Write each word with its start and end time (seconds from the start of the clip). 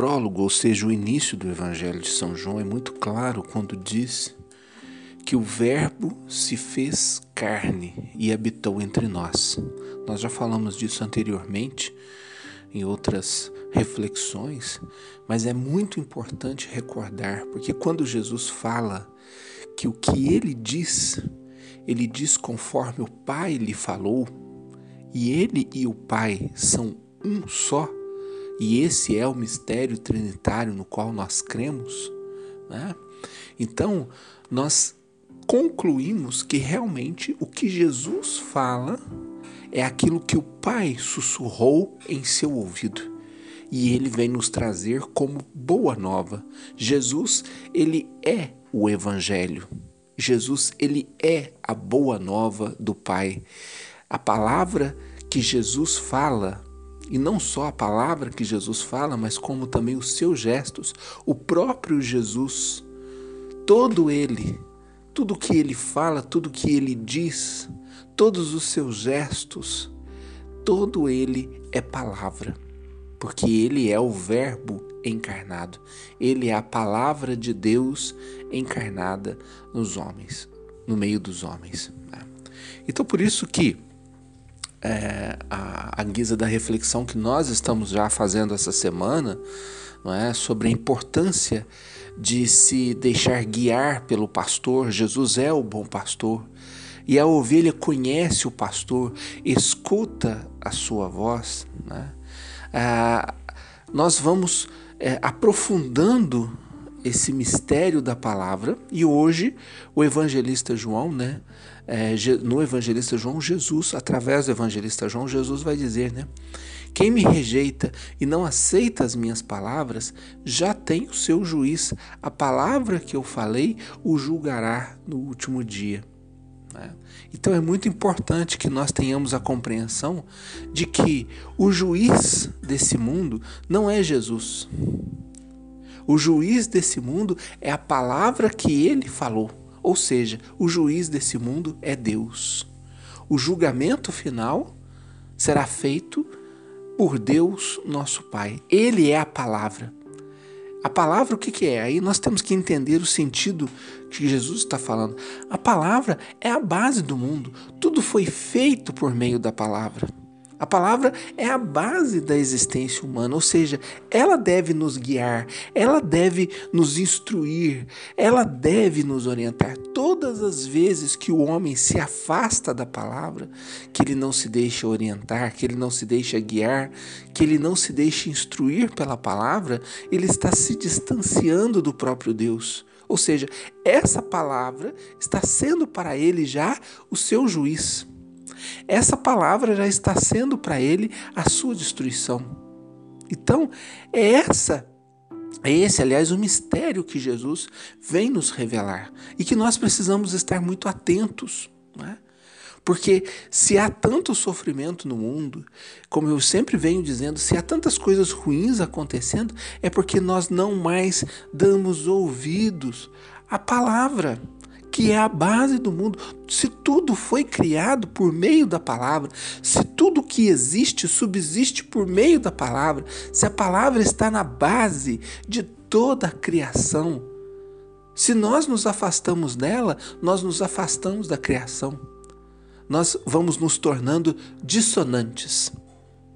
prólogo, 0.00 0.40
ou 0.40 0.48
seja, 0.48 0.86
o 0.86 0.90
início 0.90 1.36
do 1.36 1.46
Evangelho 1.46 2.00
de 2.00 2.08
São 2.08 2.34
João, 2.34 2.58
é 2.58 2.64
muito 2.64 2.94
claro 2.94 3.42
quando 3.42 3.76
diz 3.76 4.34
que 5.26 5.36
o 5.36 5.42
Verbo 5.42 6.16
se 6.26 6.56
fez 6.56 7.20
carne 7.34 8.10
e 8.18 8.32
habitou 8.32 8.80
entre 8.80 9.06
nós. 9.06 9.58
Nós 10.08 10.22
já 10.22 10.30
falamos 10.30 10.74
disso 10.74 11.04
anteriormente 11.04 11.94
em 12.72 12.82
outras 12.82 13.52
reflexões, 13.72 14.80
mas 15.28 15.44
é 15.44 15.52
muito 15.52 16.00
importante 16.00 16.66
recordar, 16.72 17.44
porque 17.52 17.74
quando 17.74 18.06
Jesus 18.06 18.48
fala 18.48 19.06
que 19.76 19.86
o 19.86 19.92
que 19.92 20.32
ele 20.32 20.54
diz, 20.54 21.20
ele 21.86 22.06
diz 22.06 22.38
conforme 22.38 23.04
o 23.04 23.10
Pai 23.10 23.58
lhe 23.58 23.74
falou, 23.74 24.26
e 25.12 25.30
ele 25.30 25.68
e 25.74 25.86
o 25.86 25.92
Pai 25.92 26.50
são 26.54 26.96
um 27.22 27.46
só, 27.46 27.86
e 28.60 28.82
esse 28.82 29.16
é 29.16 29.26
o 29.26 29.34
mistério 29.34 29.96
trinitário 29.96 30.74
no 30.74 30.84
qual 30.84 31.14
nós 31.14 31.40
cremos, 31.40 32.12
né? 32.68 32.94
Então, 33.58 34.06
nós 34.50 34.94
concluímos 35.46 36.42
que 36.42 36.58
realmente 36.58 37.34
o 37.40 37.46
que 37.46 37.70
Jesus 37.70 38.36
fala 38.38 39.00
é 39.72 39.82
aquilo 39.82 40.20
que 40.20 40.36
o 40.36 40.42
Pai 40.42 40.96
sussurrou 40.98 41.98
em 42.06 42.22
seu 42.22 42.52
ouvido. 42.52 43.00
E 43.72 43.94
ele 43.94 44.10
vem 44.10 44.28
nos 44.28 44.50
trazer 44.50 45.00
como 45.14 45.40
boa 45.54 45.96
nova. 45.96 46.44
Jesus, 46.76 47.42
ele 47.72 48.06
é 48.22 48.50
o 48.70 48.90
evangelho. 48.90 49.66
Jesus, 50.18 50.70
ele 50.78 51.08
é 51.22 51.54
a 51.62 51.72
boa 51.72 52.18
nova 52.18 52.76
do 52.78 52.94
Pai. 52.94 53.42
A 54.08 54.18
palavra 54.18 54.94
que 55.30 55.40
Jesus 55.40 55.96
fala, 55.96 56.62
e 57.10 57.18
não 57.18 57.40
só 57.40 57.66
a 57.66 57.72
palavra 57.72 58.30
que 58.30 58.44
Jesus 58.44 58.80
fala, 58.80 59.16
mas 59.16 59.36
como 59.36 59.66
também 59.66 59.96
os 59.96 60.12
seus 60.12 60.38
gestos, 60.38 60.94
o 61.26 61.34
próprio 61.34 62.00
Jesus, 62.00 62.84
todo 63.66 64.08
ele, 64.08 64.60
tudo 65.12 65.36
que 65.36 65.56
ele 65.56 65.74
fala, 65.74 66.22
tudo 66.22 66.48
que 66.48 66.70
ele 66.70 66.94
diz, 66.94 67.68
todos 68.14 68.54
os 68.54 68.62
seus 68.62 68.94
gestos, 68.94 69.90
todo 70.64 71.08
ele 71.08 71.60
é 71.72 71.80
palavra, 71.80 72.54
porque 73.18 73.50
ele 73.50 73.90
é 73.90 73.98
o 73.98 74.10
Verbo 74.10 74.80
encarnado, 75.04 75.80
ele 76.20 76.48
é 76.48 76.54
a 76.54 76.62
palavra 76.62 77.36
de 77.36 77.52
Deus 77.52 78.14
encarnada 78.52 79.36
nos 79.74 79.96
homens, 79.96 80.48
no 80.86 80.96
meio 80.96 81.18
dos 81.18 81.42
homens. 81.42 81.92
Né? 82.08 82.20
Então, 82.86 83.04
por 83.04 83.20
isso 83.20 83.48
que 83.48 83.76
é, 84.82 85.36
a, 85.50 86.00
a 86.00 86.04
guisa 86.04 86.36
da 86.36 86.46
reflexão 86.46 87.04
que 87.04 87.18
nós 87.18 87.48
estamos 87.48 87.90
já 87.90 88.08
fazendo 88.08 88.54
essa 88.54 88.72
semana, 88.72 89.38
não 90.04 90.12
é, 90.12 90.32
sobre 90.32 90.68
a 90.68 90.70
importância 90.70 91.66
de 92.16 92.46
se 92.46 92.94
deixar 92.94 93.44
guiar 93.44 94.02
pelo 94.02 94.26
pastor. 94.26 94.90
Jesus 94.90 95.38
é 95.38 95.52
o 95.52 95.62
bom 95.62 95.84
pastor 95.84 96.44
e 97.06 97.18
a 97.18 97.26
ovelha 97.26 97.72
conhece 97.72 98.46
o 98.46 98.50
pastor, 98.50 99.12
escuta 99.44 100.48
a 100.60 100.70
sua 100.70 101.08
voz, 101.08 101.66
né? 101.84 102.12
ah, 102.72 103.34
nós 103.92 104.18
vamos 104.18 104.68
é, 104.98 105.18
aprofundando 105.20 106.56
esse 107.04 107.32
mistério 107.32 108.02
da 108.02 108.14
palavra 108.14 108.76
e 108.90 109.04
hoje 109.04 109.54
o 109.94 110.04
evangelista 110.04 110.76
João, 110.76 111.12
né? 111.12 111.40
É, 111.86 112.14
no 112.42 112.62
evangelista 112.62 113.18
João, 113.18 113.40
Jesus, 113.40 113.94
através 113.94 114.46
do 114.46 114.52
evangelista 114.52 115.08
João, 115.08 115.26
Jesus 115.26 115.62
vai 115.62 115.76
dizer, 115.76 116.12
né? 116.12 116.24
Quem 116.92 117.10
me 117.10 117.22
rejeita 117.22 117.92
e 118.20 118.26
não 118.26 118.44
aceita 118.44 119.04
as 119.04 119.14
minhas 119.14 119.40
palavras, 119.40 120.12
já 120.44 120.74
tem 120.74 121.04
o 121.04 121.14
seu 121.14 121.44
juiz. 121.44 121.94
A 122.22 122.30
palavra 122.30 122.98
que 122.98 123.16
eu 123.16 123.22
falei 123.22 123.76
o 124.02 124.18
julgará 124.18 124.96
no 125.06 125.16
último 125.16 125.64
dia. 125.64 126.04
Né? 126.74 126.90
Então 127.32 127.54
é 127.54 127.60
muito 127.60 127.88
importante 127.88 128.58
que 128.58 128.68
nós 128.68 128.92
tenhamos 128.92 129.34
a 129.34 129.40
compreensão 129.40 130.24
de 130.72 130.86
que 130.86 131.26
o 131.56 131.70
juiz 131.70 132.50
desse 132.62 132.98
mundo 132.98 133.40
não 133.68 133.90
é 133.90 134.02
Jesus. 134.02 134.68
O 136.10 136.18
juiz 136.18 136.66
desse 136.66 137.00
mundo 137.00 137.38
é 137.60 137.70
a 137.70 137.78
palavra 137.78 138.50
que 138.50 138.88
ele 138.88 139.08
falou, 139.08 139.48
ou 139.80 139.94
seja, 139.94 140.40
o 140.58 140.66
juiz 140.66 141.08
desse 141.08 141.38
mundo 141.38 141.78
é 141.80 141.94
Deus. 141.94 142.66
O 143.28 143.38
julgamento 143.38 144.10
final 144.10 144.76
será 145.36 145.64
feito 145.66 146.26
por 146.98 147.16
Deus, 147.16 147.78
nosso 147.86 148.24
Pai. 148.24 148.60
Ele 148.68 149.08
é 149.08 149.20
a 149.20 149.24
palavra. 149.24 149.94
A 150.82 150.88
palavra 150.88 151.36
o 151.36 151.38
que, 151.38 151.52
que 151.52 151.66
é? 151.66 151.80
Aí 151.80 152.00
nós 152.00 152.18
temos 152.18 152.42
que 152.42 152.54
entender 152.54 153.00
o 153.00 153.06
sentido 153.06 153.70
que 154.10 154.28
Jesus 154.28 154.62
está 154.62 154.80
falando. 154.80 155.16
A 155.48 155.56
palavra 155.56 156.18
é 156.40 156.50
a 156.50 156.58
base 156.58 157.04
do 157.04 157.16
mundo. 157.16 157.52
Tudo 157.80 158.02
foi 158.02 158.26
feito 158.26 158.92
por 158.92 159.14
meio 159.14 159.38
da 159.38 159.52
palavra. 159.52 160.08
A 160.60 160.66
palavra 160.66 161.14
é 161.38 161.46
a 161.46 161.56
base 161.56 162.20
da 162.20 162.36
existência 162.36 163.02
humana, 163.02 163.34
ou 163.34 163.40
seja, 163.40 163.80
ela 164.10 164.36
deve 164.36 164.74
nos 164.74 164.98
guiar, 164.98 165.46
ela 165.74 166.02
deve 166.02 166.50
nos 166.70 166.98
instruir, 166.98 167.86
ela 168.14 168.44
deve 168.44 169.02
nos 169.02 169.26
orientar. 169.26 169.74
Todas 169.94 170.42
as 170.42 170.66
vezes 170.66 171.16
que 171.16 171.32
o 171.32 171.38
homem 171.38 171.74
se 171.74 171.98
afasta 171.98 172.74
da 172.74 172.84
palavra, 172.84 173.48
que 173.90 174.02
ele 174.02 174.14
não 174.14 174.32
se 174.32 174.50
deixa 174.50 174.86
orientar, 174.86 175.54
que 175.54 175.64
ele 175.64 175.76
não 175.76 175.90
se 175.90 176.04
deixa 176.04 176.38
guiar, 176.38 176.90
que 177.32 177.42
ele 177.42 177.58
não 177.58 177.74
se 177.74 177.90
deixa 177.90 178.28
instruir 178.28 178.90
pela 178.94 179.16
palavra, 179.16 179.80
ele 180.12 180.26
está 180.26 180.52
se 180.52 180.76
distanciando 180.76 181.80
do 181.80 181.94
próprio 181.94 182.34
Deus. 182.34 182.84
Ou 183.08 183.16
seja, 183.16 183.48
essa 183.82 184.20
palavra 184.20 184.94
está 185.18 185.40
sendo 185.40 185.86
para 185.86 186.18
ele 186.18 186.44
já 186.44 186.78
o 187.10 187.16
seu 187.16 187.48
juiz. 187.48 188.09
Essa 188.86 189.16
palavra 189.16 189.74
já 189.74 189.86
está 189.86 190.14
sendo 190.14 190.58
para 190.58 190.80
ele 190.80 191.10
a 191.34 191.48
sua 191.48 191.74
destruição. 191.74 192.44
Então, 193.30 193.70
é 194.12 194.32
essa 194.32 194.86
é 195.62 195.72
esse, 195.72 196.00
aliás, 196.00 196.30
o 196.30 196.38
mistério 196.38 197.04
que 197.04 197.18
Jesus 197.18 197.68
vem 198.00 198.30
nos 198.30 198.50
revelar 198.50 199.12
e 199.38 199.44
que 199.44 199.54
nós 199.54 199.76
precisamos 199.76 200.32
estar 200.32 200.60
muito 200.60 200.88
atentos. 200.88 201.68
Né? 201.96 202.16
Porque 202.82 203.24
se 203.50 203.76
há 203.76 203.90
tanto 203.90 204.34
sofrimento 204.34 205.06
no 205.06 205.16
mundo, 205.16 205.66
como 206.08 206.28
eu 206.28 206.40
sempre 206.40 206.78
venho 206.78 207.02
dizendo, 207.02 207.38
se 207.38 207.56
há 207.56 207.62
tantas 207.62 207.98
coisas 207.98 208.30
ruins 208.30 208.80
acontecendo, 208.80 209.54
é 209.82 209.90
porque 209.90 210.18
nós 210.18 210.48
não 210.48 210.74
mais 210.76 211.24
damos 211.52 212.06
ouvidos 212.06 213.10
à 213.50 213.58
palavra 213.58 214.40
que 214.90 215.10
é 215.10 215.18
a 215.18 215.28
base 215.28 215.78
do 215.78 215.92
mundo. 215.92 216.18
Se 216.48 216.68
tudo 216.68 217.14
foi 217.14 217.44
criado 217.44 218.08
por 218.08 218.32
meio 218.32 218.66
da 218.66 218.80
palavra, 218.80 219.30
se 219.62 219.82
tudo 219.84 220.22
que 220.22 220.48
existe 220.48 221.06
subsiste 221.06 221.84
por 221.84 222.06
meio 222.06 222.40
da 222.40 222.50
palavra, 222.50 223.04
se 223.32 223.46
a 223.46 223.50
palavra 223.50 224.02
está 224.02 224.30
na 224.30 224.42
base 224.42 225.20
de 225.48 225.62
toda 225.62 226.26
a 226.26 226.32
criação, 226.32 227.22
se 228.14 228.34
nós 228.34 228.66
nos 228.66 228.86
afastamos 228.86 229.56
dela, 229.56 229.96
nós 230.20 230.42
nos 230.42 230.60
afastamos 230.60 231.26
da 231.26 231.38
criação. 231.38 231.98
Nós 232.88 233.16
vamos 233.24 233.56
nos 233.56 233.78
tornando 233.78 234.36
dissonantes. 234.62 235.72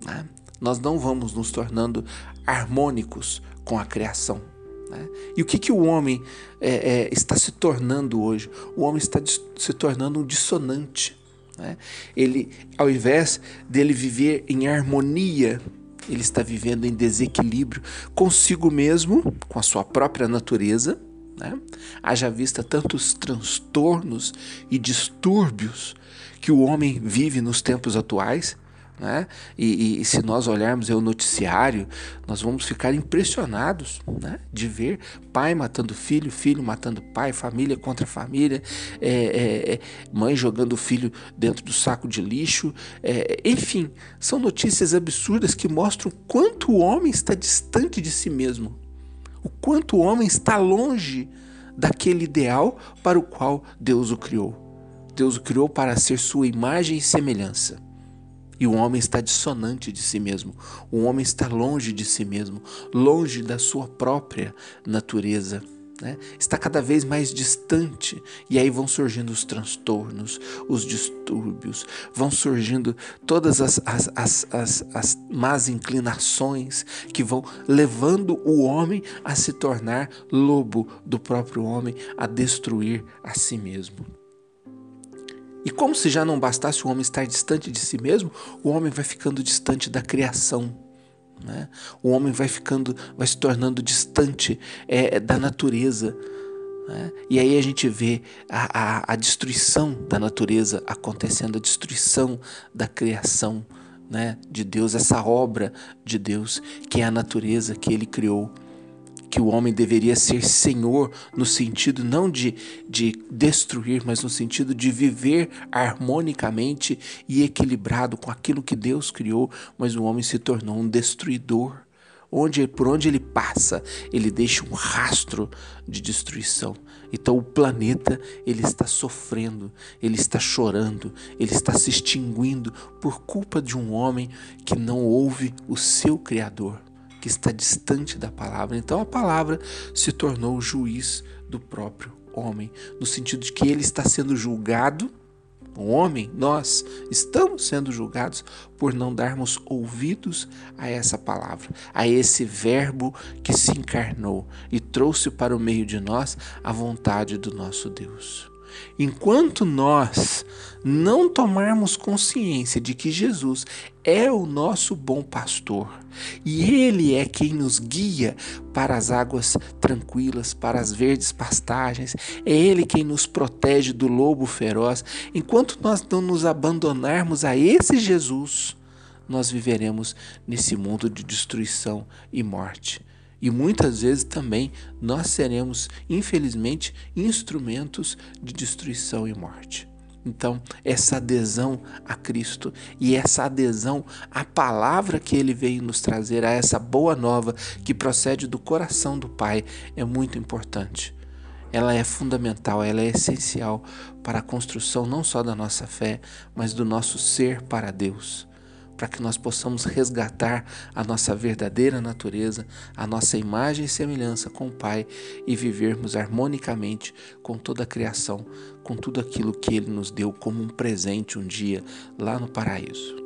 Né? 0.04 0.24
Nós 0.60 0.78
não 0.78 0.98
vamos 0.98 1.34
nos 1.34 1.50
tornando 1.50 2.04
harmônicos 2.46 3.42
com 3.64 3.78
a 3.78 3.84
criação. 3.84 4.53
Né? 4.90 5.08
E 5.36 5.42
o 5.42 5.44
que, 5.44 5.58
que 5.58 5.72
o 5.72 5.84
homem 5.84 6.22
é, 6.60 6.70
é, 6.74 7.08
está 7.12 7.36
se 7.36 7.52
tornando 7.52 8.22
hoje? 8.22 8.50
O 8.76 8.82
homem 8.82 8.98
está 8.98 9.20
se 9.24 9.72
tornando 9.72 10.20
um 10.20 10.26
dissonante. 10.26 11.16
Né? 11.58 11.76
Ele, 12.16 12.50
ao 12.76 12.90
invés 12.90 13.40
dele 13.68 13.92
viver 13.92 14.44
em 14.48 14.68
harmonia, 14.68 15.60
ele 16.08 16.20
está 16.20 16.42
vivendo 16.42 16.84
em 16.84 16.94
desequilíbrio 16.94 17.82
consigo 18.14 18.70
mesmo, 18.70 19.34
com 19.48 19.58
a 19.58 19.62
sua 19.62 19.84
própria 19.84 20.28
natureza. 20.28 20.98
Né? 21.38 21.58
Haja 22.02 22.30
vista 22.30 22.62
tantos 22.62 23.14
transtornos 23.14 24.32
e 24.70 24.78
distúrbios 24.78 25.94
que 26.40 26.52
o 26.52 26.60
homem 26.60 27.00
vive 27.02 27.40
nos 27.40 27.62
tempos 27.62 27.96
atuais 27.96 28.56
né? 28.98 29.26
E, 29.58 30.00
e, 30.00 30.04
se 30.04 30.22
nós 30.22 30.46
olharmos 30.46 30.88
o 30.88 31.00
noticiário, 31.00 31.88
nós 32.28 32.40
vamos 32.40 32.64
ficar 32.64 32.94
impressionados 32.94 34.00
né? 34.20 34.38
de 34.52 34.68
ver 34.68 35.00
pai 35.32 35.52
matando 35.54 35.92
filho, 35.92 36.30
filho 36.30 36.62
matando 36.62 37.02
pai, 37.02 37.32
família 37.32 37.76
contra 37.76 38.06
família, 38.06 38.62
é, 39.00 39.10
é, 39.10 39.72
é 39.74 39.80
mãe 40.12 40.36
jogando 40.36 40.74
o 40.74 40.76
filho 40.76 41.12
dentro 41.36 41.64
do 41.64 41.72
saco 41.72 42.06
de 42.06 42.20
lixo. 42.20 42.72
É, 43.02 43.40
enfim, 43.44 43.90
são 44.20 44.38
notícias 44.38 44.94
absurdas 44.94 45.54
que 45.54 45.68
mostram 45.68 46.12
quanto 46.28 46.70
o 46.70 46.78
homem 46.78 47.10
está 47.10 47.34
distante 47.34 48.00
de 48.00 48.10
si 48.10 48.30
mesmo, 48.30 48.78
o 49.42 49.48
quanto 49.48 49.96
o 49.96 50.00
homem 50.00 50.26
está 50.26 50.56
longe 50.56 51.28
daquele 51.76 52.24
ideal 52.24 52.78
para 53.02 53.18
o 53.18 53.22
qual 53.22 53.64
Deus 53.80 54.12
o 54.12 54.16
criou. 54.16 54.62
Deus 55.16 55.36
o 55.36 55.40
criou 55.40 55.68
para 55.68 55.96
ser 55.96 56.18
sua 56.18 56.46
imagem 56.46 56.98
e 56.98 57.00
semelhança. 57.00 57.82
E 58.58 58.66
o 58.66 58.72
homem 58.72 58.98
está 58.98 59.20
dissonante 59.20 59.90
de 59.90 60.00
si 60.00 60.20
mesmo. 60.20 60.54
O 60.90 61.04
homem 61.04 61.22
está 61.22 61.48
longe 61.48 61.92
de 61.92 62.04
si 62.04 62.24
mesmo, 62.24 62.62
longe 62.92 63.42
da 63.42 63.58
sua 63.58 63.88
própria 63.88 64.54
natureza 64.86 65.62
né? 66.00 66.18
está 66.38 66.58
cada 66.58 66.82
vez 66.82 67.04
mais 67.04 67.32
distante. 67.32 68.22
E 68.48 68.58
aí 68.58 68.68
vão 68.68 68.86
surgindo 68.86 69.30
os 69.30 69.44
transtornos, 69.44 70.40
os 70.68 70.84
distúrbios, 70.84 71.86
vão 72.12 72.30
surgindo 72.30 72.96
todas 73.26 73.60
as, 73.60 73.80
as, 73.84 74.10
as, 74.14 74.46
as, 74.50 74.84
as 74.94 75.18
más 75.30 75.68
inclinações 75.68 76.84
que 77.12 77.22
vão 77.22 77.44
levando 77.68 78.40
o 78.44 78.62
homem 78.62 79.02
a 79.24 79.34
se 79.34 79.52
tornar 79.52 80.10
lobo 80.30 80.88
do 81.04 81.18
próprio 81.18 81.64
homem, 81.64 81.94
a 82.16 82.26
destruir 82.26 83.04
a 83.22 83.34
si 83.34 83.56
mesmo. 83.56 84.23
E 85.64 85.70
como 85.70 85.94
se 85.94 86.10
já 86.10 86.24
não 86.24 86.38
bastasse 86.38 86.84
o 86.84 86.90
homem 86.90 87.02
estar 87.02 87.26
distante 87.26 87.70
de 87.70 87.78
si 87.78 88.00
mesmo, 88.00 88.30
o 88.62 88.70
homem 88.70 88.90
vai 88.90 89.04
ficando 89.04 89.42
distante 89.42 89.88
da 89.88 90.02
criação 90.02 90.84
né? 91.42 91.68
O 92.02 92.10
homem 92.10 92.32
vai 92.32 92.48
ficando, 92.48 92.96
vai 93.16 93.26
se 93.26 93.36
tornando 93.36 93.82
distante 93.82 94.58
é, 94.86 95.20
da 95.20 95.38
natureza. 95.38 96.16
Né? 96.88 97.12
E 97.30 97.38
aí 97.38 97.58
a 97.58 97.62
gente 97.62 97.88
vê 97.88 98.22
a, 98.48 98.78
a, 98.78 99.12
a, 99.12 99.16
destruição 99.16 99.96
da 100.08 100.18
natureza 100.18 100.82
acontecendo, 100.86 101.56
a 101.56 101.60
destruição 101.60 102.40
da 102.74 102.86
criação 102.86 103.64
né? 104.10 104.38
de 104.50 104.64
Deus, 104.64 104.94
essa 104.94 105.22
obra 105.22 105.72
de 106.04 106.18
Deus 106.18 106.62
que 106.88 107.00
é 107.00 107.04
a 107.04 107.10
natureza 107.10 107.74
que 107.74 107.92
Ele 107.92 108.06
criou 108.06 108.52
que 109.34 109.40
o 109.40 109.48
homem 109.48 109.74
deveria 109.74 110.14
ser 110.14 110.44
senhor 110.44 111.10
no 111.36 111.44
sentido 111.44 112.04
não 112.04 112.30
de, 112.30 112.54
de 112.88 113.18
destruir, 113.28 114.04
mas 114.06 114.22
no 114.22 114.28
sentido 114.28 114.72
de 114.72 114.92
viver 114.92 115.50
harmonicamente 115.72 116.96
e 117.28 117.42
equilibrado 117.42 118.16
com 118.16 118.30
aquilo 118.30 118.62
que 118.62 118.76
Deus 118.76 119.10
criou, 119.10 119.50
mas 119.76 119.96
o 119.96 120.04
homem 120.04 120.22
se 120.22 120.38
tornou 120.38 120.78
um 120.78 120.88
destruidor. 120.88 121.78
Onde, 122.30 122.68
por 122.68 122.86
onde 122.86 123.08
ele 123.08 123.18
passa, 123.18 123.82
ele 124.12 124.30
deixa 124.30 124.64
um 124.64 124.72
rastro 124.72 125.50
de 125.86 126.00
destruição. 126.00 126.76
Então 127.12 127.36
o 127.36 127.42
planeta 127.42 128.20
ele 128.46 128.62
está 128.62 128.86
sofrendo, 128.86 129.72
ele 130.00 130.14
está 130.14 130.38
chorando, 130.38 131.12
ele 131.40 131.52
está 131.52 131.72
se 131.72 131.90
extinguindo 131.90 132.72
por 133.00 133.22
culpa 133.22 133.60
de 133.60 133.76
um 133.76 133.92
homem 133.92 134.30
que 134.64 134.78
não 134.78 135.00
ouve 135.00 135.52
o 135.66 135.76
seu 135.76 136.16
Criador 136.16 136.83
que 137.24 137.28
está 137.28 137.50
distante 137.50 138.18
da 138.18 138.30
palavra. 138.30 138.76
Então 138.76 139.00
a 139.00 139.06
palavra 139.06 139.58
se 139.94 140.12
tornou 140.12 140.58
o 140.58 140.60
juiz 140.60 141.24
do 141.48 141.58
próprio 141.58 142.12
homem, 142.34 142.70
no 143.00 143.06
sentido 143.06 143.40
de 143.40 143.50
que 143.50 143.66
ele 143.66 143.80
está 143.80 144.04
sendo 144.04 144.36
julgado. 144.36 145.10
O 145.74 145.86
homem, 145.86 146.30
nós 146.34 146.84
estamos 147.10 147.66
sendo 147.66 147.90
julgados 147.90 148.44
por 148.76 148.92
não 148.92 149.14
darmos 149.14 149.58
ouvidos 149.64 150.46
a 150.76 150.86
essa 150.86 151.16
palavra, 151.16 151.70
a 151.94 152.06
esse 152.06 152.44
verbo 152.44 153.14
que 153.42 153.54
se 153.54 153.70
encarnou 153.70 154.46
e 154.70 154.78
trouxe 154.78 155.30
para 155.30 155.56
o 155.56 155.58
meio 155.58 155.86
de 155.86 155.98
nós 156.00 156.36
a 156.62 156.72
vontade 156.72 157.38
do 157.38 157.54
nosso 157.54 157.88
Deus. 157.88 158.53
Enquanto 158.98 159.64
nós 159.64 160.44
não 160.84 161.28
tomarmos 161.28 161.96
consciência 161.96 162.80
de 162.80 162.94
que 162.94 163.10
Jesus 163.10 163.64
é 164.04 164.30
o 164.30 164.44
nosso 164.44 164.94
bom 164.94 165.22
pastor 165.22 165.88
e 166.44 166.62
Ele 166.70 167.14
é 167.14 167.24
quem 167.24 167.54
nos 167.54 167.78
guia 167.78 168.36
para 168.72 168.96
as 168.96 169.10
águas 169.10 169.56
tranquilas, 169.80 170.52
para 170.52 170.80
as 170.80 170.92
verdes 170.92 171.32
pastagens, 171.32 172.14
é 172.44 172.52
Ele 172.52 172.84
quem 172.84 173.02
nos 173.02 173.26
protege 173.26 173.92
do 173.92 174.06
lobo 174.06 174.46
feroz, 174.46 175.04
enquanto 175.34 175.78
nós 175.80 176.06
não 176.10 176.20
nos 176.20 176.44
abandonarmos 176.44 177.44
a 177.44 177.56
esse 177.56 177.98
Jesus, 177.98 178.76
nós 179.28 179.50
viveremos 179.50 180.14
nesse 180.46 180.76
mundo 180.76 181.08
de 181.08 181.24
destruição 181.24 182.06
e 182.32 182.42
morte. 182.42 183.00
E 183.44 183.50
muitas 183.50 184.00
vezes 184.00 184.24
também 184.24 184.72
nós 185.02 185.26
seremos, 185.26 185.90
infelizmente, 186.08 186.94
instrumentos 187.14 188.16
de 188.42 188.54
destruição 188.54 189.28
e 189.28 189.34
morte. 189.34 189.86
Então, 190.24 190.62
essa 190.82 191.18
adesão 191.18 191.82
a 192.06 192.14
Cristo 192.14 192.72
e 192.98 193.14
essa 193.14 193.44
adesão 193.44 194.02
à 194.30 194.46
palavra 194.46 195.20
que 195.20 195.36
ele 195.36 195.52
veio 195.52 195.82
nos 195.82 196.00
trazer, 196.00 196.42
a 196.42 196.52
essa 196.52 196.78
boa 196.78 197.14
nova 197.14 197.54
que 197.84 197.92
procede 197.92 198.46
do 198.46 198.58
coração 198.58 199.18
do 199.18 199.28
Pai, 199.28 199.62
é 199.94 200.06
muito 200.06 200.38
importante. 200.38 201.14
Ela 201.70 201.92
é 201.92 202.02
fundamental, 202.02 202.82
ela 202.82 203.02
é 203.02 203.08
essencial 203.08 203.84
para 204.22 204.38
a 204.38 204.42
construção 204.42 205.04
não 205.04 205.22
só 205.22 205.42
da 205.42 205.54
nossa 205.54 205.86
fé, 205.86 206.18
mas 206.54 206.72
do 206.72 206.82
nosso 206.82 207.18
ser 207.18 207.60
para 207.60 207.90
Deus 207.90 208.48
para 208.96 209.08
que 209.08 209.22
nós 209.22 209.36
possamos 209.36 209.84
resgatar 209.84 210.64
a 210.94 211.04
nossa 211.04 211.34
verdadeira 211.34 212.00
natureza, 212.00 212.66
a 212.96 213.06
nossa 213.06 213.36
imagem 213.36 213.84
e 213.84 213.88
semelhança 213.88 214.50
com 214.50 214.68
o 214.68 214.72
Pai 214.72 215.06
e 215.46 215.56
vivermos 215.56 216.16
harmonicamente 216.16 217.14
com 217.42 217.56
toda 217.56 217.82
a 217.82 217.86
criação, 217.86 218.44
com 218.82 218.96
tudo 218.96 219.20
aquilo 219.20 219.52
que 219.52 219.74
Ele 219.74 219.90
nos 219.90 220.10
deu 220.10 220.32
como 220.32 220.62
um 220.62 220.68
presente 220.68 221.38
um 221.38 221.46
dia 221.46 221.82
lá 222.18 222.38
no 222.38 222.48
paraíso. 222.48 223.23